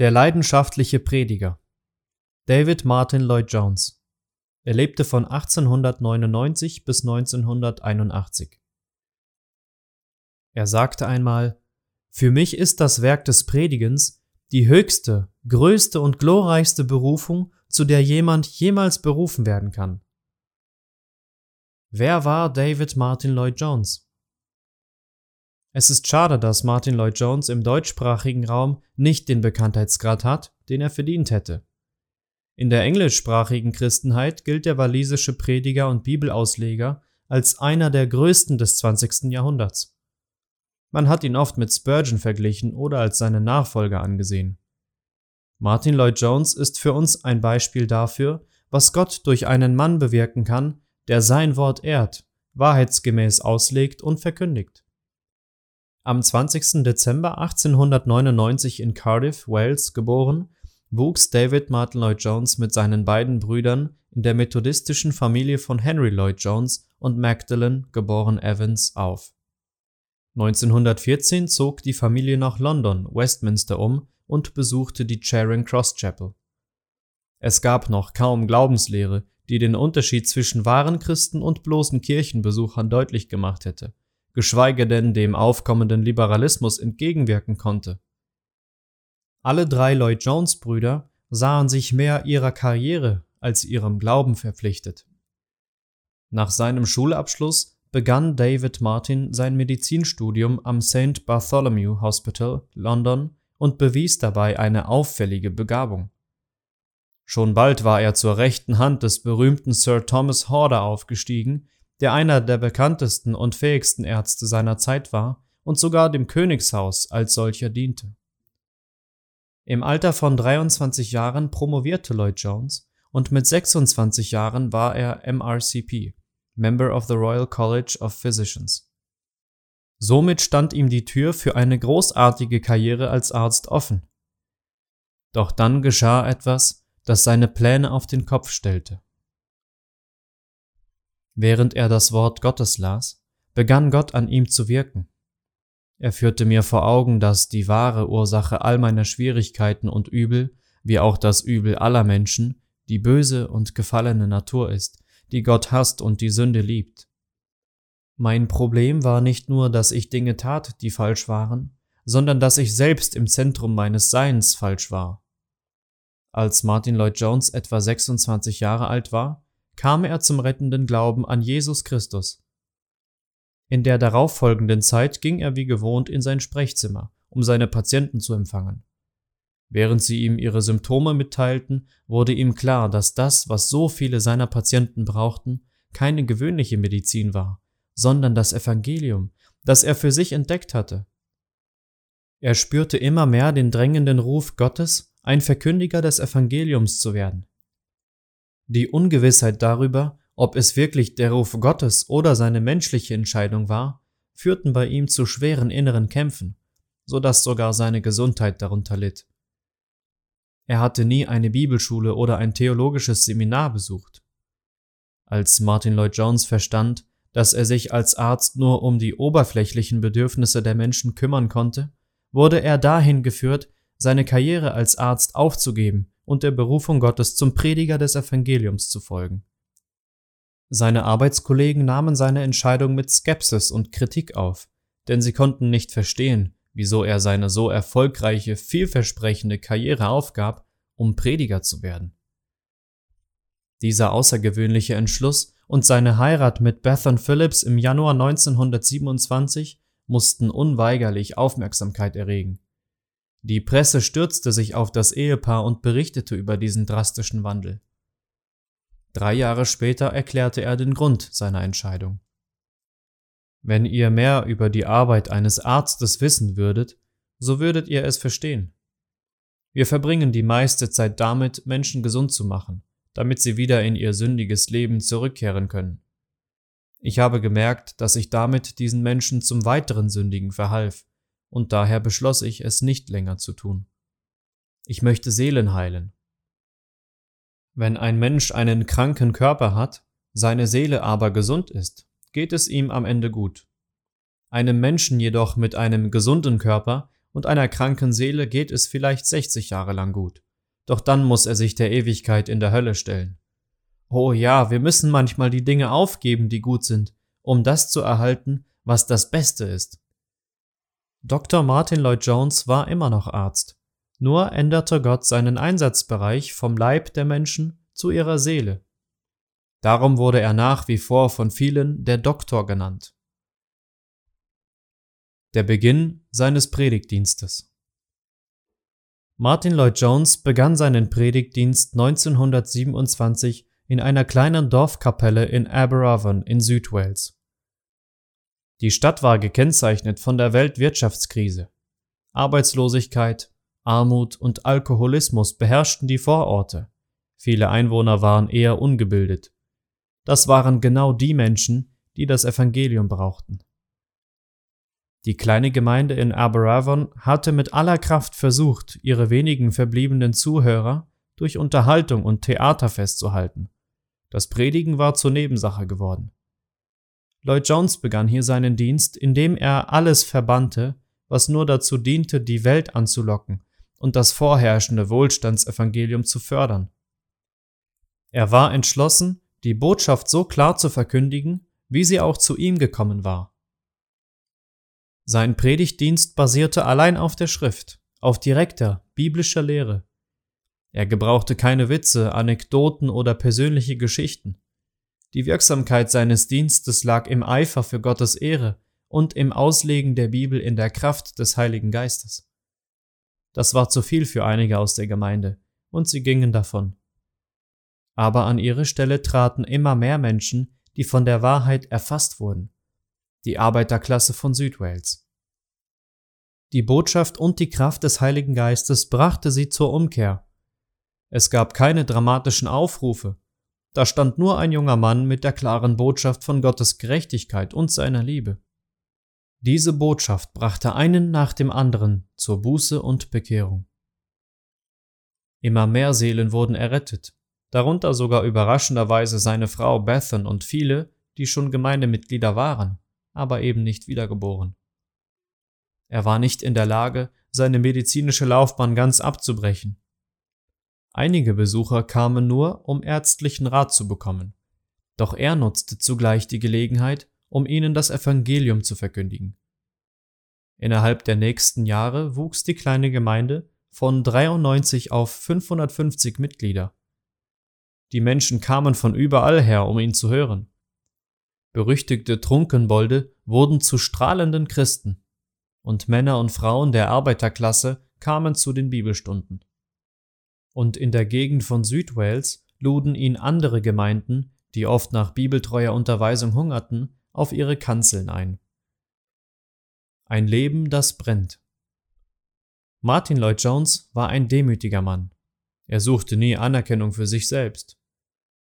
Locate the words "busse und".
432.62-433.30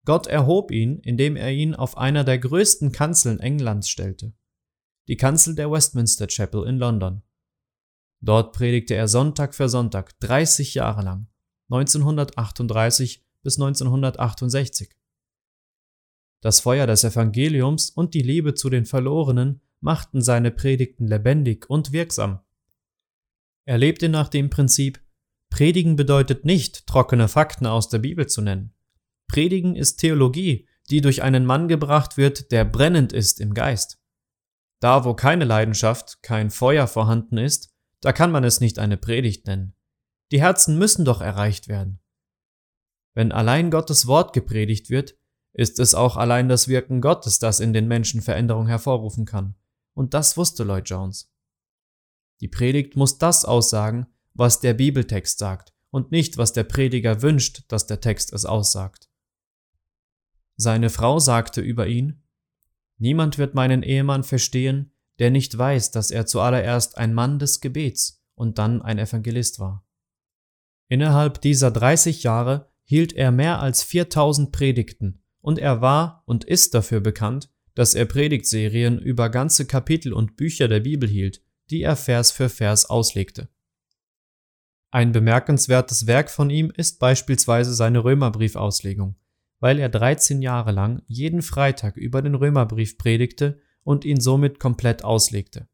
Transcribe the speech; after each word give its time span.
Gott 0.06 0.28
erhob 0.28 0.72
ihn, 0.72 1.00
indem 1.00 1.36
er 1.36 1.52
ihn 1.52 1.76
auf 1.76 1.98
einer 1.98 2.24
der 2.24 2.40
größten 2.40 2.92
Kanzeln 2.92 3.40
Englands 3.40 3.90
stellte, 3.90 4.34
die 5.08 5.18
Kanzel 5.18 5.56
der 5.56 5.70
Westminster 5.72 6.28
Chapel 6.28 6.68
in 6.68 6.78
London. 6.78 7.22
Dort 8.22 8.54
predigte 8.54 8.96
er 8.96 9.08
Sonntag 9.08 9.54
für 9.54 9.70
Sonntag 9.70 10.20
30 10.22 10.74
Jahre 10.74 11.04
lang, 11.04 11.28
1938 11.70 13.26
bis 13.44 13.58
1968. 13.60 14.90
Das 16.42 16.62
Feuer 16.62 16.88
des 16.88 17.04
Evangeliums 17.04 17.90
und 17.90 18.14
die 18.14 18.22
Liebe 18.22 18.54
zu 18.54 18.70
den 18.70 18.86
Verlorenen 18.86 19.62
machten 19.82 20.22
seine 20.22 20.52
Predigten 20.52 21.08
lebendig 21.08 21.70
und 21.70 21.92
wirksam. 21.92 22.40
Er 23.66 23.78
lebte 23.78 24.10
nach 24.10 24.30
dem 24.30 24.50
Prinzip, 24.50 25.00
Predigen 25.50 25.96
bedeutet 25.96 26.46
nicht, 26.46 26.88
trockene 26.88 27.28
Fakten 27.28 27.66
aus 27.66 27.90
der 27.90 28.00
Bibel 28.00 28.28
zu 28.28 28.42
nennen. 28.42 28.74
Predigen 29.28 29.76
ist 29.76 29.98
Theologie, 29.98 30.68
die 30.90 31.02
durch 31.02 31.22
einen 31.22 31.46
Mann 31.46 31.68
gebracht 31.68 32.18
wird, 32.18 32.52
der 32.52 32.66
brennend 32.66 33.14
ist 33.14 33.40
im 33.40 33.54
Geist. 33.54 34.00
Da, 34.80 35.06
wo 35.06 35.14
keine 35.14 35.46
Leidenschaft, 35.46 36.24
kein 36.24 36.50
Feuer 36.50 36.88
vorhanden 36.88 37.38
ist, 37.38 37.70
da 38.02 38.14
kann 38.14 38.32
man 38.32 38.44
es 38.44 38.62
nicht 38.62 38.80
eine 38.80 38.98
Predigt 38.98 39.46
nennen. 39.46 39.76
Die 40.32 40.42
Herzen 40.42 40.78
müssen 40.78 41.06
doch 41.06 41.22
erreicht 41.22 41.68
werden. 41.68 42.00
Wenn 43.14 43.32
allein 43.32 43.72
Gottes 43.72 44.08
Wort 44.08 44.34
gepredigt 44.34 44.90
wird, 44.90 45.18
ist 45.54 45.80
es 45.80 45.96
auch 45.96 46.16
allein 46.16 46.48
das 46.48 46.68
Wirken 46.68 47.02
Gottes, 47.02 47.40
das 47.40 47.60
in 47.60 47.74
den 47.74 47.88
Menschen 47.88 48.22
Veränderung 48.22 48.68
hervorrufen 48.68 49.26
kann. 49.26 49.56
Und 49.94 50.14
das 50.14 50.38
wusste 50.38 50.64
Lloyd 50.64 50.90
Jones. 50.90 51.32
Die 52.42 52.48
Predigt 52.48 52.96
muss 52.96 53.18
das 53.18 53.44
aussagen, 53.46 54.08
was 54.34 54.60
der 54.60 54.74
Bibeltext 54.74 55.40
sagt, 55.40 55.74
und 55.90 56.12
nicht, 56.12 56.38
was 56.38 56.54
der 56.54 56.64
Prediger 56.64 57.22
wünscht, 57.22 57.64
dass 57.68 57.88
der 57.88 58.00
Text 58.00 58.32
es 58.32 58.46
aussagt. 58.46 59.10
Seine 60.56 60.90
Frau 60.90 61.20
sagte 61.20 61.62
über 61.62 61.88
ihn, 61.88 62.24
Niemand 62.98 63.38
wird 63.38 63.56
meinen 63.56 63.82
Ehemann 63.82 64.24
verstehen, 64.24 64.92
der 65.20 65.32
nicht 65.32 65.58
weiß, 65.58 65.92
dass 65.92 66.12
er 66.12 66.26
zuallererst 66.26 66.98
ein 66.98 67.14
Mann 67.14 67.40
des 67.40 67.62
Gebets 67.62 68.22
und 68.36 68.58
dann 68.58 68.82
ein 68.82 69.00
Evangelist 69.00 69.60
war. 69.60 69.86
Innerhalb 70.90 71.40
dieser 71.42 71.72
30 71.72 72.24
Jahre 72.24 72.70
hielt 72.84 73.14
er 73.14 73.32
mehr 73.32 73.60
als 73.62 73.84
4000 73.84 74.52
Predigten 74.52 75.22
und 75.40 75.60
er 75.60 75.82
war 75.82 76.24
und 76.26 76.44
ist 76.44 76.74
dafür 76.74 77.00
bekannt, 77.00 77.50
dass 77.76 77.94
er 77.94 78.06
Predigtserien 78.06 79.00
über 79.00 79.30
ganze 79.30 79.66
Kapitel 79.66 80.12
und 80.12 80.36
Bücher 80.36 80.68
der 80.68 80.82
Bibel 80.82 81.08
hielt, 81.08 81.42
die 81.70 81.84
er 81.84 81.96
Vers 81.96 82.32
für 82.32 82.50
Vers 82.50 82.90
auslegte. 82.90 83.48
Ein 84.92 85.12
bemerkenswertes 85.12 86.08
Werk 86.08 86.32
von 86.32 86.50
ihm 86.50 86.74
ist 86.76 87.00
beispielsweise 87.00 87.76
seine 87.76 88.04
Römerbriefauslegung, 88.04 89.16
weil 89.60 89.78
er 89.78 89.90
13 89.90 90.42
Jahre 90.42 90.72
lang 90.72 91.04
jeden 91.06 91.44
Freitag 91.44 91.96
über 91.96 92.24
den 92.24 92.34
Römerbrief 92.34 92.98
predigte 92.98 93.62
und 93.84 94.04
ihn 94.04 94.20
somit 94.20 94.60
komplett 94.60 95.04
auslegte. 95.04 95.68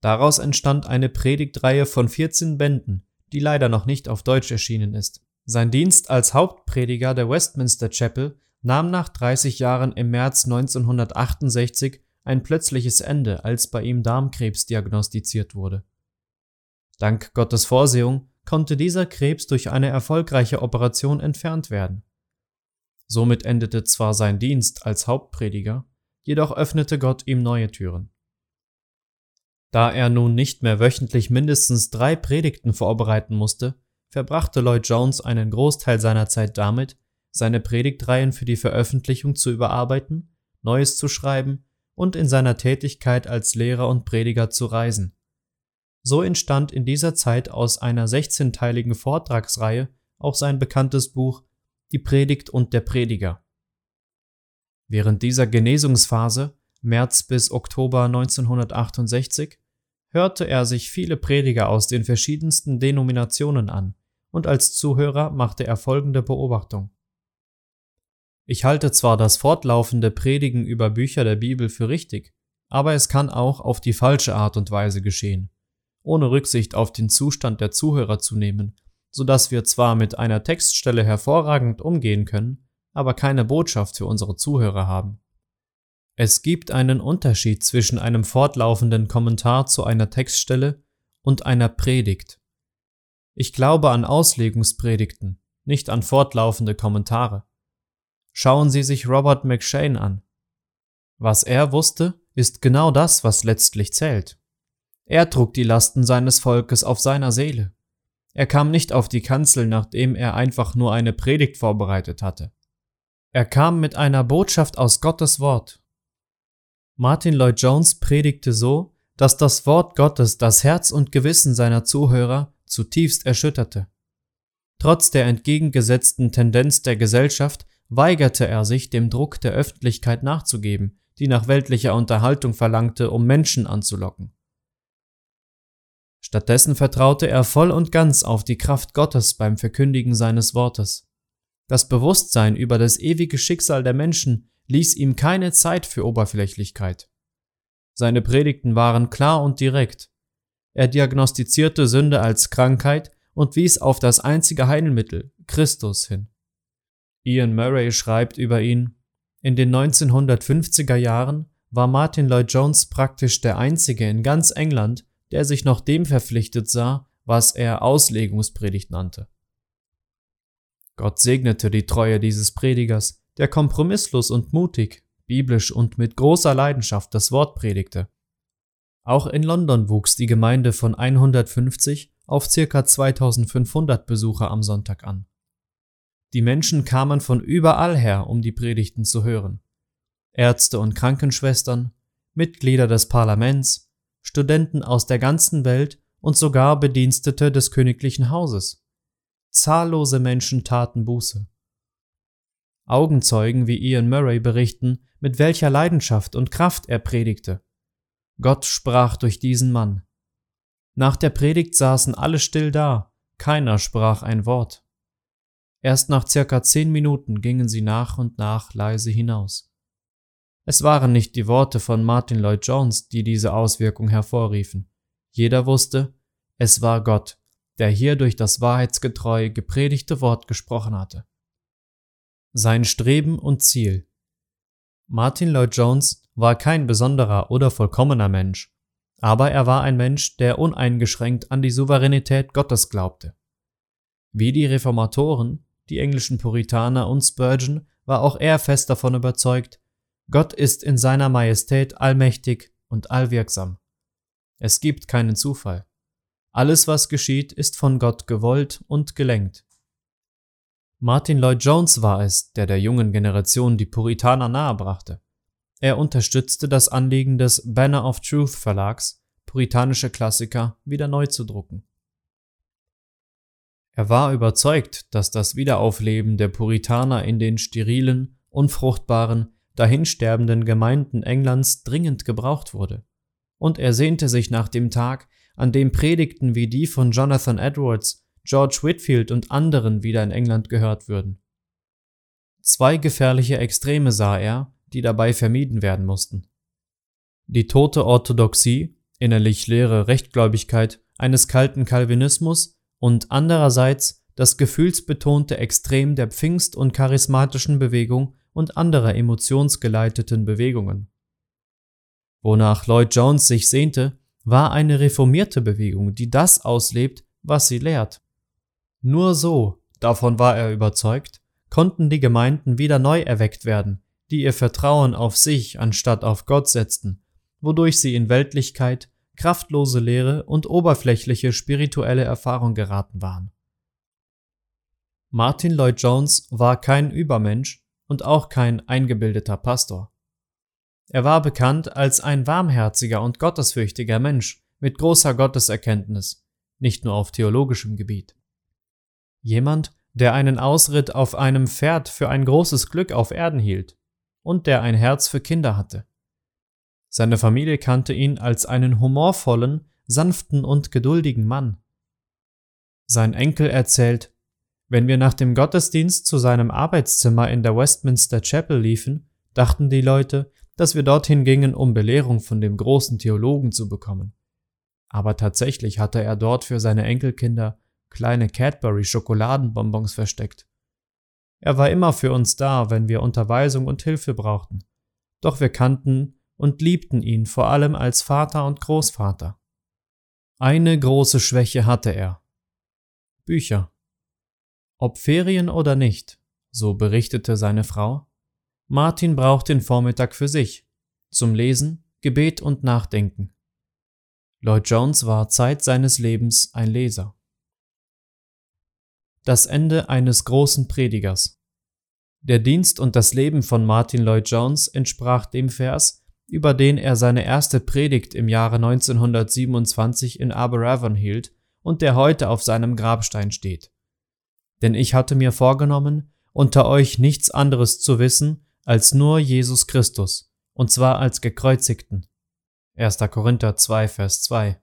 Daraus 0.00 0.38
entstand 0.38 0.86
eine 0.86 1.08
Predigtreihe 1.08 1.86
von 1.86 2.08
14 2.08 2.56
Bänden, 2.56 3.06
die 3.32 3.40
leider 3.40 3.68
noch 3.68 3.86
nicht 3.86 4.08
auf 4.08 4.22
Deutsch 4.22 4.50
erschienen 4.50 4.94
ist. 4.94 5.22
Sein 5.44 5.70
Dienst 5.70 6.10
als 6.10 6.34
Hauptprediger 6.34 7.14
der 7.14 7.28
Westminster 7.28 7.88
Chapel 7.88 8.38
nahm 8.62 8.90
nach 8.90 9.08
30 9.08 9.58
Jahren 9.58 9.92
im 9.92 10.10
März 10.10 10.44
1968 10.44 12.00
ein 12.24 12.42
plötzliches 12.42 13.00
Ende, 13.00 13.44
als 13.44 13.66
bei 13.68 13.82
ihm 13.82 14.02
Darmkrebs 14.02 14.66
diagnostiziert 14.66 15.54
wurde. 15.54 15.84
Dank 16.98 17.34
Gottes 17.34 17.64
Vorsehung 17.64 18.28
konnte 18.44 18.76
dieser 18.76 19.06
Krebs 19.06 19.48
durch 19.48 19.70
eine 19.70 19.88
erfolgreiche 19.88 20.62
Operation 20.62 21.18
entfernt 21.18 21.70
werden. 21.70 22.04
Somit 23.08 23.44
endete 23.44 23.82
zwar 23.82 24.14
sein 24.14 24.38
Dienst 24.38 24.86
als 24.86 25.08
Hauptprediger, 25.08 25.84
jedoch 26.22 26.52
öffnete 26.52 26.98
Gott 26.98 27.24
ihm 27.26 27.42
neue 27.42 27.70
Türen. 27.70 28.11
Da 29.72 29.90
er 29.90 30.10
nun 30.10 30.34
nicht 30.34 30.62
mehr 30.62 30.78
wöchentlich 30.78 31.30
mindestens 31.30 31.90
drei 31.90 32.14
Predigten 32.14 32.74
vorbereiten 32.74 33.34
musste, 33.34 33.74
verbrachte 34.10 34.60
Lloyd 34.60 34.86
Jones 34.86 35.22
einen 35.22 35.50
Großteil 35.50 35.98
seiner 35.98 36.28
Zeit 36.28 36.58
damit, 36.58 36.98
seine 37.30 37.58
Predigtreihen 37.58 38.32
für 38.32 38.44
die 38.44 38.56
Veröffentlichung 38.56 39.34
zu 39.34 39.50
überarbeiten, 39.50 40.36
Neues 40.60 40.98
zu 40.98 41.08
schreiben 41.08 41.64
und 41.94 42.14
in 42.14 42.28
seiner 42.28 42.58
Tätigkeit 42.58 43.26
als 43.26 43.54
Lehrer 43.54 43.88
und 43.88 44.04
Prediger 44.04 44.50
zu 44.50 44.66
reisen. 44.66 45.16
So 46.02 46.20
entstand 46.20 46.70
in 46.70 46.84
dieser 46.84 47.14
Zeit 47.14 47.50
aus 47.50 47.78
einer 47.78 48.06
16-teiligen 48.06 48.94
Vortragsreihe 48.94 49.88
auch 50.18 50.34
sein 50.34 50.58
bekanntes 50.58 51.14
Buch 51.14 51.44
Die 51.92 51.98
Predigt 51.98 52.50
und 52.50 52.74
der 52.74 52.80
Prediger. 52.80 53.42
Während 54.88 55.22
dieser 55.22 55.46
Genesungsphase, 55.46 56.58
März 56.82 57.22
bis 57.22 57.50
Oktober 57.50 58.04
1968, 58.04 59.58
hörte 60.12 60.46
er 60.46 60.66
sich 60.66 60.90
viele 60.90 61.16
Prediger 61.16 61.68
aus 61.68 61.86
den 61.86 62.04
verschiedensten 62.04 62.78
Denominationen 62.78 63.70
an, 63.70 63.94
und 64.30 64.46
als 64.46 64.74
Zuhörer 64.74 65.30
machte 65.30 65.66
er 65.66 65.76
folgende 65.76 66.22
Beobachtung. 66.22 66.90
Ich 68.44 68.64
halte 68.64 68.90
zwar 68.90 69.16
das 69.16 69.36
fortlaufende 69.36 70.10
Predigen 70.10 70.64
über 70.64 70.90
Bücher 70.90 71.24
der 71.24 71.36
Bibel 71.36 71.68
für 71.68 71.88
richtig, 71.88 72.32
aber 72.68 72.92
es 72.94 73.08
kann 73.08 73.30
auch 73.30 73.60
auf 73.60 73.80
die 73.80 73.92
falsche 73.92 74.34
Art 74.34 74.56
und 74.56 74.70
Weise 74.70 75.02
geschehen, 75.02 75.50
ohne 76.02 76.30
Rücksicht 76.30 76.74
auf 76.74 76.92
den 76.92 77.08
Zustand 77.08 77.60
der 77.60 77.70
Zuhörer 77.70 78.18
zu 78.18 78.36
nehmen, 78.36 78.76
so 79.10 79.24
dass 79.24 79.50
wir 79.50 79.64
zwar 79.64 79.94
mit 79.94 80.18
einer 80.18 80.42
Textstelle 80.42 81.04
hervorragend 81.04 81.80
umgehen 81.80 82.24
können, 82.24 82.68
aber 82.92 83.14
keine 83.14 83.44
Botschaft 83.44 83.98
für 83.98 84.06
unsere 84.06 84.36
Zuhörer 84.36 84.86
haben. 84.86 85.20
Es 86.24 86.42
gibt 86.42 86.70
einen 86.70 87.00
Unterschied 87.00 87.64
zwischen 87.64 87.98
einem 87.98 88.22
fortlaufenden 88.22 89.08
Kommentar 89.08 89.66
zu 89.66 89.82
einer 89.82 90.08
Textstelle 90.08 90.80
und 91.22 91.46
einer 91.46 91.68
Predigt. 91.68 92.40
Ich 93.34 93.52
glaube 93.52 93.90
an 93.90 94.04
Auslegungspredigten, 94.04 95.42
nicht 95.64 95.90
an 95.90 96.04
fortlaufende 96.04 96.76
Kommentare. 96.76 97.42
Schauen 98.30 98.70
Sie 98.70 98.84
sich 98.84 99.08
Robert 99.08 99.44
McShane 99.44 100.00
an. 100.00 100.22
Was 101.18 101.42
er 101.42 101.72
wusste, 101.72 102.20
ist 102.36 102.62
genau 102.62 102.92
das, 102.92 103.24
was 103.24 103.42
letztlich 103.42 103.92
zählt. 103.92 104.38
Er 105.06 105.28
trug 105.28 105.54
die 105.54 105.64
Lasten 105.64 106.04
seines 106.04 106.38
Volkes 106.38 106.84
auf 106.84 107.00
seiner 107.00 107.32
Seele. 107.32 107.74
Er 108.32 108.46
kam 108.46 108.70
nicht 108.70 108.92
auf 108.92 109.08
die 109.08 109.22
Kanzel, 109.22 109.66
nachdem 109.66 110.14
er 110.14 110.34
einfach 110.34 110.76
nur 110.76 110.92
eine 110.92 111.12
Predigt 111.12 111.56
vorbereitet 111.56 112.22
hatte. 112.22 112.52
Er 113.32 113.44
kam 113.44 113.80
mit 113.80 113.96
einer 113.96 114.22
Botschaft 114.22 114.78
aus 114.78 115.00
Gottes 115.00 115.40
Wort. 115.40 115.81
Martin 116.96 117.34
Lloyd 117.34 117.60
Jones 117.60 117.98
predigte 117.98 118.52
so, 118.52 118.94
dass 119.16 119.36
das 119.36 119.66
Wort 119.66 119.96
Gottes 119.96 120.38
das 120.38 120.64
Herz 120.64 120.90
und 120.90 121.12
Gewissen 121.12 121.54
seiner 121.54 121.84
Zuhörer 121.84 122.52
zutiefst 122.66 123.26
erschütterte. 123.26 123.88
Trotz 124.78 125.10
der 125.10 125.26
entgegengesetzten 125.26 126.32
Tendenz 126.32 126.82
der 126.82 126.96
Gesellschaft 126.96 127.66
weigerte 127.88 128.48
er 128.48 128.64
sich, 128.64 128.90
dem 128.90 129.10
Druck 129.10 129.40
der 129.40 129.52
Öffentlichkeit 129.52 130.22
nachzugeben, 130.22 130.98
die 131.18 131.28
nach 131.28 131.46
weltlicher 131.46 131.94
Unterhaltung 131.94 132.54
verlangte, 132.54 133.10
um 133.10 133.26
Menschen 133.26 133.66
anzulocken. 133.66 134.32
Stattdessen 136.20 136.74
vertraute 136.74 137.28
er 137.28 137.44
voll 137.44 137.70
und 137.70 137.92
ganz 137.92 138.22
auf 138.22 138.44
die 138.44 138.56
Kraft 138.56 138.94
Gottes 138.94 139.34
beim 139.34 139.58
Verkündigen 139.58 140.14
seines 140.14 140.54
Wortes. 140.54 141.08
Das 141.68 141.88
Bewusstsein 141.88 142.56
über 142.56 142.78
das 142.78 142.98
ewige 142.98 143.38
Schicksal 143.38 143.82
der 143.82 143.94
Menschen 143.94 144.50
ließ 144.68 144.96
ihm 144.96 145.16
keine 145.16 145.52
Zeit 145.52 145.86
für 145.86 146.06
Oberflächlichkeit. 146.06 147.08
Seine 147.94 148.22
Predigten 148.22 148.74
waren 148.74 149.10
klar 149.10 149.42
und 149.42 149.60
direkt. 149.60 150.10
Er 150.74 150.88
diagnostizierte 150.88 151.86
Sünde 151.86 152.20
als 152.20 152.50
Krankheit 152.50 153.10
und 153.34 153.56
wies 153.56 153.78
auf 153.78 153.98
das 153.98 154.20
einzige 154.20 154.66
Heilmittel, 154.66 155.32
Christus, 155.46 156.08
hin. 156.08 156.28
Ian 157.24 157.54
Murray 157.54 157.92
schreibt 157.92 158.38
über 158.38 158.60
ihn, 158.62 158.96
in 159.42 159.56
den 159.56 159.74
1950er 159.74 160.96
Jahren 160.96 161.46
war 161.70 161.86
Martin 161.86 162.28
Lloyd 162.28 162.52
Jones 162.52 162.86
praktisch 162.86 163.40
der 163.40 163.58
einzige 163.58 164.08
in 164.08 164.22
ganz 164.22 164.50
England, 164.50 165.04
der 165.30 165.44
sich 165.44 165.64
noch 165.64 165.80
dem 165.80 166.04
verpflichtet 166.04 166.68
sah, 166.68 167.08
was 167.24 167.52
er 167.52 167.82
Auslegungspredigt 167.82 168.90
nannte. 168.90 169.28
Gott 170.96 171.18
segnete 171.18 171.70
die 171.70 171.86
Treue 171.86 172.20
dieses 172.20 172.52
Predigers, 172.52 173.21
der 173.38 173.48
kompromisslos 173.48 174.30
und 174.30 174.52
mutig, 174.52 175.04
biblisch 175.26 175.72
und 175.72 175.98
mit 175.98 176.16
großer 176.16 176.54
Leidenschaft 176.54 177.14
das 177.14 177.32
Wort 177.32 177.54
predigte. 177.54 178.08
Auch 179.04 179.26
in 179.26 179.42
London 179.42 179.88
wuchs 179.88 180.16
die 180.16 180.26
Gemeinde 180.26 180.72
von 180.72 180.94
150 180.94 182.12
auf 182.26 182.48
ca. 182.48 182.84
2500 182.84 184.06
Besucher 184.06 184.50
am 184.50 184.62
Sonntag 184.62 185.04
an. 185.04 185.26
Die 186.34 186.42
Menschen 186.42 186.84
kamen 186.84 187.20
von 187.20 187.40
überall 187.40 187.96
her, 187.96 188.26
um 188.26 188.42
die 188.42 188.52
Predigten 188.52 189.04
zu 189.04 189.24
hören. 189.24 189.60
Ärzte 190.32 190.78
und 190.78 190.94
Krankenschwestern, 190.94 191.92
Mitglieder 192.34 192.86
des 192.86 193.08
Parlaments, 193.08 193.90
Studenten 194.22 194.82
aus 194.82 195.06
der 195.06 195.18
ganzen 195.18 195.64
Welt 195.64 196.00
und 196.20 196.36
sogar 196.36 196.78
Bedienstete 196.80 197.52
des 197.52 197.70
königlichen 197.70 198.30
Hauses. 198.30 198.86
Zahllose 199.50 200.20
Menschen 200.20 200.64
taten 200.64 201.04
Buße. 201.04 201.48
Augenzeugen 202.92 203.66
wie 203.66 203.78
Ian 203.78 204.10
Murray 204.10 204.38
berichten, 204.38 205.06
mit 205.18 205.38
welcher 205.38 205.70
Leidenschaft 205.70 206.36
und 206.36 206.50
Kraft 206.50 206.90
er 206.90 206.98
predigte. 206.98 207.64
Gott 208.38 208.66
sprach 208.66 209.16
durch 209.16 209.38
diesen 209.38 209.72
Mann. 209.72 210.02
Nach 210.94 211.16
der 211.16 211.30
Predigt 211.30 211.74
saßen 211.74 212.14
alle 212.14 212.38
still 212.38 212.70
da, 212.70 213.10
keiner 213.38 213.78
sprach 213.78 214.22
ein 214.22 214.44
Wort. 214.44 214.84
Erst 215.80 216.10
nach 216.10 216.28
circa 216.28 216.62
zehn 216.62 216.92
Minuten 216.92 217.40
gingen 217.40 217.66
sie 217.66 217.80
nach 217.80 218.18
und 218.18 218.36
nach 218.36 218.74
leise 218.74 219.10
hinaus. 219.10 219.72
Es 220.66 220.82
waren 220.82 221.12
nicht 221.12 221.34
die 221.34 221.46
Worte 221.46 221.80
von 221.80 222.04
Martin 222.04 222.40
Lloyd 222.40 222.66
Jones, 222.66 223.08
die 223.08 223.24
diese 223.24 223.54
Auswirkung 223.54 224.08
hervorriefen. 224.08 224.90
Jeder 225.30 225.64
wusste, 225.64 226.14
es 226.58 226.82
war 226.82 227.02
Gott, 227.02 227.38
der 227.78 227.88
hier 227.88 228.16
durch 228.16 228.36
das 228.36 228.60
wahrheitsgetreu 228.60 229.48
gepredigte 229.48 230.20
Wort 230.20 230.46
gesprochen 230.46 230.94
hatte. 230.94 231.26
Sein 232.54 232.84
Streben 232.84 233.38
und 233.38 233.62
Ziel 233.62 234.06
Martin 235.06 235.48
Lloyd 235.48 235.74
Jones 235.74 236.28
war 236.34 236.54
kein 236.56 236.86
besonderer 236.86 237.50
oder 237.50 237.70
vollkommener 237.70 238.28
Mensch, 238.28 238.76
aber 239.22 239.50
er 239.50 239.66
war 239.66 239.80
ein 239.80 239.96
Mensch, 239.96 240.36
der 240.36 240.58
uneingeschränkt 240.58 241.50
an 241.50 241.62
die 241.62 241.70
Souveränität 241.70 242.52
Gottes 242.52 242.90
glaubte. 242.90 243.34
Wie 244.32 244.52
die 244.52 244.66
Reformatoren 244.66 245.64
die 245.88 245.98
englischen 245.98 246.36
Puritaner 246.36 247.08
und 247.08 247.22
Spurgeon 247.22 247.88
war 248.04 248.20
auch 248.20 248.36
er 248.36 248.58
fest 248.58 248.90
davon 248.90 249.14
überzeugt, 249.14 249.80
Gott 250.30 250.52
ist 250.52 250.82
in 250.82 250.98
seiner 250.98 251.30
Majestät 251.30 252.02
allmächtig 252.02 252.74
und 252.88 253.10
allwirksam. 253.10 253.78
Es 254.58 254.80
gibt 254.80 255.08
keinen 255.08 255.36
Zufall. 255.36 255.86
Alles, 256.52 256.86
was 256.86 257.08
geschieht, 257.08 257.50
ist 257.52 257.78
von 257.78 257.98
Gott 257.98 258.26
gewollt 258.26 258.84
und 258.88 259.16
gelenkt. 259.16 259.64
Martin 261.04 261.38
Lloyd 261.38 261.64
Jones 261.64 262.00
war 262.00 262.22
es, 262.22 262.52
der 262.52 262.66
der 262.66 262.78
jungen 262.78 263.10
Generation 263.10 263.76
die 263.76 263.86
Puritaner 263.86 264.48
nahebrachte. 264.48 265.20
Er 265.80 265.98
unterstützte 265.98 266.68
das 266.68 266.88
Anliegen 266.88 267.38
des 267.38 267.60
Banner 267.66 268.04
of 268.04 268.20
Truth 268.20 268.50
Verlags, 268.50 269.20
puritanische 269.44 270.10
Klassiker 270.10 270.78
wieder 270.84 271.08
neu 271.08 271.26
zu 271.26 271.42
drucken. 271.42 271.88
Er 273.94 274.10
war 274.10 274.32
überzeugt, 274.32 275.12
dass 275.12 275.32
das 275.32 275.56
Wiederaufleben 275.56 276.36
der 276.36 276.46
Puritaner 276.46 277.24
in 277.24 277.40
den 277.40 277.58
sterilen, 277.58 278.38
unfruchtbaren, 278.48 279.56
dahinsterbenden 279.74 280.64
Gemeinden 280.64 281.24
Englands 281.24 281.82
dringend 281.82 282.24
gebraucht 282.24 282.74
wurde. 282.74 283.04
Und 283.58 283.80
er 283.80 283.92
sehnte 283.92 284.28
sich 284.28 284.52
nach 284.52 284.68
dem 284.68 284.88
Tag, 284.88 285.28
an 285.56 285.72
dem 285.72 285.90
Predigten 285.90 286.54
wie 286.54 286.68
die 286.68 286.86
von 286.86 287.10
Jonathan 287.10 287.58
Edwards, 287.58 288.21
George 288.44 288.80
Whitfield 288.82 289.30
und 289.30 289.50
anderen 289.50 290.02
wieder 290.02 290.22
in 290.22 290.30
England 290.30 290.68
gehört 290.68 291.08
würden. 291.08 291.40
Zwei 292.60 292.96
gefährliche 292.96 293.58
Extreme 293.58 294.12
sah 294.12 294.38
er, 294.38 294.72
die 294.92 295.00
dabei 295.00 295.32
vermieden 295.32 295.82
werden 295.82 296.06
mussten. 296.06 296.48
Die 297.46 297.66
tote 297.66 298.04
Orthodoxie, 298.04 298.96
innerlich 299.18 299.66
leere 299.66 300.06
Rechtgläubigkeit 300.08 301.00
eines 301.18 301.48
kalten 301.48 301.84
Calvinismus 301.84 302.78
und 302.98 303.30
andererseits 303.30 304.24
das 304.34 304.56
gefühlsbetonte 304.56 305.58
Extrem 305.58 306.14
der 306.14 306.30
Pfingst- 306.30 306.76
und 306.76 306.92
charismatischen 306.92 307.78
Bewegung 307.78 308.36
und 308.52 308.76
anderer 308.76 309.14
emotionsgeleiteten 309.14 310.44
Bewegungen. 310.44 311.10
Wonach 312.42 312.86
Lloyd 312.86 313.14
Jones 313.14 313.46
sich 313.46 313.68
sehnte, 313.68 314.18
war 314.44 314.72
eine 314.72 315.00
reformierte 315.00 315.60
Bewegung, 315.60 316.14
die 316.14 316.30
das 316.30 316.64
auslebt, 316.64 317.24
was 317.42 317.68
sie 317.68 317.78
lehrt. 317.78 318.21
Nur 319.02 319.34
so, 319.34 319.82
davon 319.98 320.38
war 320.38 320.56
er 320.56 320.72
überzeugt, 320.72 321.42
konnten 321.68 322.08
die 322.08 322.20
Gemeinden 322.20 322.78
wieder 322.78 322.98
neu 322.98 323.20
erweckt 323.20 323.64
werden, 323.64 324.02
die 324.30 324.42
ihr 324.42 324.52
Vertrauen 324.52 325.14
auf 325.14 325.36
sich 325.36 325.80
anstatt 325.80 326.24
auf 326.24 326.46
Gott 326.46 326.68
setzten, 326.68 327.22
wodurch 327.60 328.00
sie 328.00 328.14
in 328.14 328.28
Weltlichkeit, 328.28 329.10
kraftlose 329.36 329.98
Lehre 329.98 330.44
und 330.44 330.68
oberflächliche 330.68 331.52
spirituelle 331.52 332.22
Erfahrung 332.22 332.74
geraten 332.74 333.22
waren. 333.22 333.50
Martin 335.30 335.72
Lloyd 335.72 336.00
Jones 336.00 336.46
war 336.50 336.80
kein 336.80 337.10
Übermensch 337.10 337.82
und 338.06 338.24
auch 338.24 338.48
kein 338.50 338.86
eingebildeter 338.86 339.56
Pastor. 339.56 340.12
Er 341.08 341.24
war 341.24 341.42
bekannt 341.42 341.96
als 341.96 342.20
ein 342.20 342.46
warmherziger 342.46 343.22
und 343.22 343.38
gottesfürchtiger 343.38 344.18
Mensch 344.18 344.62
mit 344.78 344.98
großer 344.98 345.34
Gotteserkenntnis, 345.34 346.46
nicht 346.78 347.04
nur 347.04 347.14
auf 347.14 347.32
theologischem 347.32 347.96
Gebiet. 347.96 348.36
Jemand, 349.42 349.92
der 350.14 350.34
einen 350.34 350.58
Ausritt 350.58 351.14
auf 351.14 351.34
einem 351.34 351.66
Pferd 351.66 352.08
für 352.08 352.28
ein 352.28 352.44
großes 352.44 352.90
Glück 352.90 353.12
auf 353.12 353.30
Erden 353.30 353.58
hielt 353.58 353.98
und 354.42 354.66
der 354.66 354.82
ein 354.82 354.94
Herz 354.94 355.28
für 355.28 355.40
Kinder 355.40 355.76
hatte. 355.76 356.06
Seine 357.08 357.36
Familie 357.36 357.78
kannte 357.78 358.12
ihn 358.12 358.38
als 358.38 358.64
einen 358.64 359.00
humorvollen, 359.00 359.90
sanften 360.06 360.64
und 360.64 360.90
geduldigen 360.90 361.46
Mann. 361.46 361.78
Sein 363.06 363.34
Enkel 363.34 363.68
erzählt, 363.68 364.32
wenn 364.88 365.08
wir 365.08 365.16
nach 365.16 365.34
dem 365.34 365.54
Gottesdienst 365.54 366.26
zu 366.26 366.38
seinem 366.38 366.70
Arbeitszimmer 366.70 367.50
in 367.50 367.62
der 367.62 367.76
Westminster 367.76 368.40
Chapel 368.40 368.80
liefen, 368.80 369.28
dachten 369.54 369.90
die 369.90 370.00
Leute, 370.00 370.52
dass 370.76 370.94
wir 370.94 371.02
dorthin 371.02 371.44
gingen, 371.44 371.74
um 371.74 371.94
Belehrung 371.94 372.40
von 372.40 372.60
dem 372.60 372.76
großen 372.76 373.18
Theologen 373.18 373.72
zu 373.72 373.88
bekommen. 373.88 374.34
Aber 375.08 375.36
tatsächlich 375.36 375.98
hatte 375.98 376.22
er 376.22 376.36
dort 376.36 376.64
für 376.64 376.80
seine 376.80 377.04
Enkelkinder 377.04 377.78
kleine 378.12 378.48
Cadbury-Schokoladenbonbons 378.48 380.14
versteckt. 380.14 380.66
Er 381.60 381.78
war 381.78 381.90
immer 381.90 382.12
für 382.12 382.32
uns 382.32 382.56
da, 382.56 382.90
wenn 382.90 383.08
wir 383.08 383.22
Unterweisung 383.22 383.86
und 383.86 384.02
Hilfe 384.02 384.34
brauchten. 384.34 384.84
Doch 385.40 385.60
wir 385.60 385.68
kannten 385.68 386.40
und 386.56 386.82
liebten 386.82 387.22
ihn 387.22 387.46
vor 387.46 387.68
allem 387.68 387.94
als 387.94 388.22
Vater 388.22 388.66
und 388.66 388.80
Großvater. 388.80 389.60
Eine 390.58 390.98
große 390.98 391.40
Schwäche 391.40 391.86
hatte 391.86 392.14
er. 392.14 392.42
Bücher. 393.44 393.92
Ob 394.98 395.18
Ferien 395.18 395.68
oder 395.68 395.96
nicht, 395.96 396.40
so 396.70 396.94
berichtete 396.94 397.56
seine 397.56 397.82
Frau, 397.82 398.28
Martin 398.86 399.34
braucht 399.34 399.68
den 399.68 399.80
Vormittag 399.80 400.34
für 400.34 400.48
sich, 400.48 400.86
zum 401.30 401.54
Lesen, 401.54 402.04
Gebet 402.20 402.60
und 402.60 402.84
Nachdenken. 402.84 403.54
Lloyd 404.60 404.88
Jones 404.88 405.26
war 405.26 405.48
Zeit 405.48 405.82
seines 405.82 406.18
Lebens 406.18 406.72
ein 406.72 406.88
Leser. 406.88 407.34
Das 409.44 409.66
Ende 409.66 410.08
eines 410.08 410.44
großen 410.44 410.86
Predigers. 410.86 411.60
Der 412.42 412.60
Dienst 412.60 413.00
und 413.00 413.16
das 413.16 413.34
Leben 413.34 413.64
von 413.64 413.84
Martin 413.84 414.22
Lloyd 414.22 414.48
Jones 414.48 414.86
entsprach 414.86 415.46
dem 415.46 415.68
Vers, 415.68 416.24
über 416.46 416.74
den 416.74 416.96
er 416.96 417.16
seine 417.16 417.44
erste 417.44 417.80
Predigt 417.80 418.34
im 418.34 418.48
Jahre 418.48 418.76
1927 418.76 420.38
in 420.38 420.52
Aberavon 420.52 421.16
hielt 421.16 421.52
und 421.82 422.02
der 422.02 422.14
heute 422.14 422.48
auf 422.48 422.62
seinem 422.62 422.94
Grabstein 422.94 423.50
steht. 423.50 423.90
Denn 424.80 424.94
ich 424.94 425.14
hatte 425.14 425.34
mir 425.34 425.50
vorgenommen, 425.50 426.32
unter 426.52 426.86
euch 426.86 427.18
nichts 427.18 427.50
anderes 427.50 428.00
zu 428.00 428.20
wissen, 428.20 428.66
als 428.84 429.12
nur 429.12 429.38
Jesus 429.40 429.88
Christus, 429.88 430.52
und 430.72 430.90
zwar 430.90 431.18
als 431.18 431.40
gekreuzigten. 431.40 432.26
1. 432.94 433.18
Korinther 433.30 433.74
2, 433.74 434.06
Vers 434.06 434.42
2. 434.42 434.80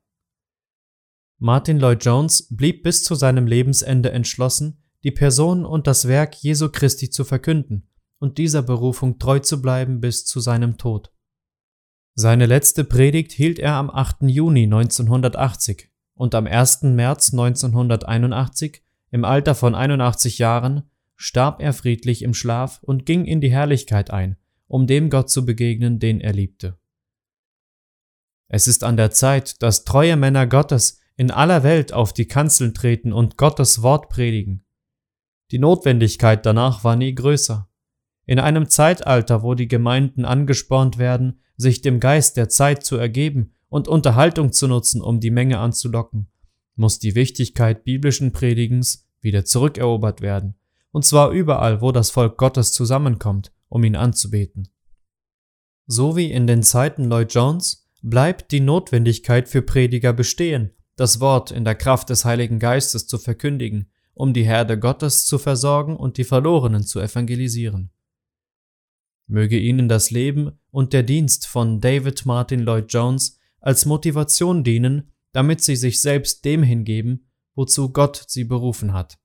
Martin 1.41 1.79
Lloyd 1.79 2.03
Jones 2.03 2.47
blieb 2.49 2.83
bis 2.83 3.05
zu 3.05 3.15
seinem 3.15 3.47
Lebensende 3.47 4.11
entschlossen, 4.11 4.83
die 5.05 5.11
Person 5.11 5.65
und 5.65 5.87
das 5.87 6.05
Werk 6.09 6.35
Jesu 6.35 6.67
Christi 6.67 7.09
zu 7.09 7.23
verkünden 7.23 7.87
und 8.19 8.37
dieser 8.37 8.61
Berufung 8.61 9.19
treu 9.19 9.39
zu 9.39 9.61
bleiben 9.61 10.01
bis 10.01 10.25
zu 10.25 10.41
seinem 10.41 10.77
Tod. 10.77 11.13
Seine 12.13 12.45
letzte 12.45 12.83
Predigt 12.83 13.31
hielt 13.31 13.57
er 13.57 13.75
am 13.75 13.89
8. 13.89 14.23
Juni 14.23 14.63
1980 14.63 15.89
und 16.13 16.35
am 16.35 16.45
1. 16.45 16.81
März 16.83 17.31
1981, 17.31 18.83
im 19.11 19.23
Alter 19.23 19.55
von 19.55 19.75
81 19.75 20.39
Jahren, 20.39 20.89
starb 21.15 21.61
er 21.61 21.71
friedlich 21.71 22.21
im 22.21 22.33
Schlaf 22.33 22.83
und 22.83 23.05
ging 23.05 23.23
in 23.23 23.39
die 23.39 23.51
Herrlichkeit 23.51 24.11
ein, 24.11 24.35
um 24.67 24.87
dem 24.87 25.09
Gott 25.09 25.29
zu 25.29 25.45
begegnen, 25.45 25.99
den 25.99 26.19
er 26.19 26.33
liebte. 26.33 26.77
Es 28.49 28.67
ist 28.67 28.83
an 28.83 28.97
der 28.97 29.11
Zeit, 29.11 29.61
dass 29.61 29.85
treue 29.85 30.17
Männer 30.17 30.45
Gottes 30.45 30.99
in 31.19 31.31
aller 31.31 31.63
Welt 31.63 31.91
auf 31.91 32.13
die 32.13 32.29
Kanzeln 32.29 32.73
treten 32.73 33.11
und 33.11 33.35
Gottes 33.35 33.81
Wort 33.81 34.07
predigen. 34.07 34.63
Die 35.51 35.59
Notwendigkeit 35.59 36.45
danach 36.45 36.85
war 36.85 36.95
nie 36.95 37.13
größer. 37.13 37.67
In 38.25 38.39
einem 38.39 38.69
Zeitalter, 38.69 39.43
wo 39.43 39.53
die 39.53 39.67
Gemeinden 39.67 40.23
angespornt 40.23 40.97
werden, 40.97 41.41
sich 41.57 41.81
dem 41.81 41.99
Geist 41.99 42.37
der 42.37 42.47
Zeit 42.47 42.85
zu 42.85 42.95
ergeben 42.95 43.51
und 43.67 43.89
Unterhaltung 43.89 44.53
zu 44.53 44.69
nutzen, 44.69 45.01
um 45.01 45.19
die 45.19 45.29
Menge 45.29 45.59
anzulocken, 45.59 46.31
muss 46.75 46.99
die 46.99 47.15
Wichtigkeit 47.15 47.83
biblischen 47.83 48.31
Predigens 48.31 49.05
wieder 49.19 49.43
zurückerobert 49.43 50.21
werden, 50.21 50.55
und 50.91 51.03
zwar 51.03 51.31
überall, 51.31 51.81
wo 51.81 51.91
das 51.91 52.11
Volk 52.11 52.37
Gottes 52.37 52.71
zusammenkommt, 52.71 53.51
um 53.67 53.83
ihn 53.83 53.97
anzubeten. 53.97 54.69
So 55.85 56.15
wie 56.15 56.31
in 56.31 56.47
den 56.47 56.63
Zeiten 56.63 57.03
Lloyd 57.03 57.33
Jones 57.33 57.89
bleibt 58.01 58.53
die 58.53 58.61
Notwendigkeit 58.61 59.49
für 59.49 59.61
Prediger 59.61 60.13
bestehen, 60.13 60.71
das 60.99 61.21
Wort 61.21 61.51
in 61.51 61.63
der 61.63 61.75
Kraft 61.75 62.09
des 62.09 62.25
Heiligen 62.25 62.59
Geistes 62.59 63.07
zu 63.07 63.17
verkündigen, 63.17 63.89
um 64.13 64.33
die 64.33 64.43
Herde 64.43 64.77
Gottes 64.77 65.25
zu 65.25 65.37
versorgen 65.37 65.95
und 65.95 66.17
die 66.17 66.25
Verlorenen 66.25 66.83
zu 66.83 66.99
evangelisieren. 66.99 67.91
Möge 69.25 69.57
Ihnen 69.57 69.87
das 69.87 70.11
Leben 70.11 70.59
und 70.71 70.91
der 70.91 71.03
Dienst 71.03 71.47
von 71.47 71.79
David 71.79 72.25
Martin 72.25 72.59
Lloyd 72.59 72.91
Jones 72.91 73.39
als 73.61 73.85
Motivation 73.85 74.63
dienen, 74.63 75.11
damit 75.31 75.61
Sie 75.61 75.77
sich 75.77 76.01
selbst 76.01 76.43
dem 76.43 76.63
hingeben, 76.63 77.29
wozu 77.55 77.93
Gott 77.93 78.25
Sie 78.27 78.43
berufen 78.43 78.91
hat. 78.91 79.17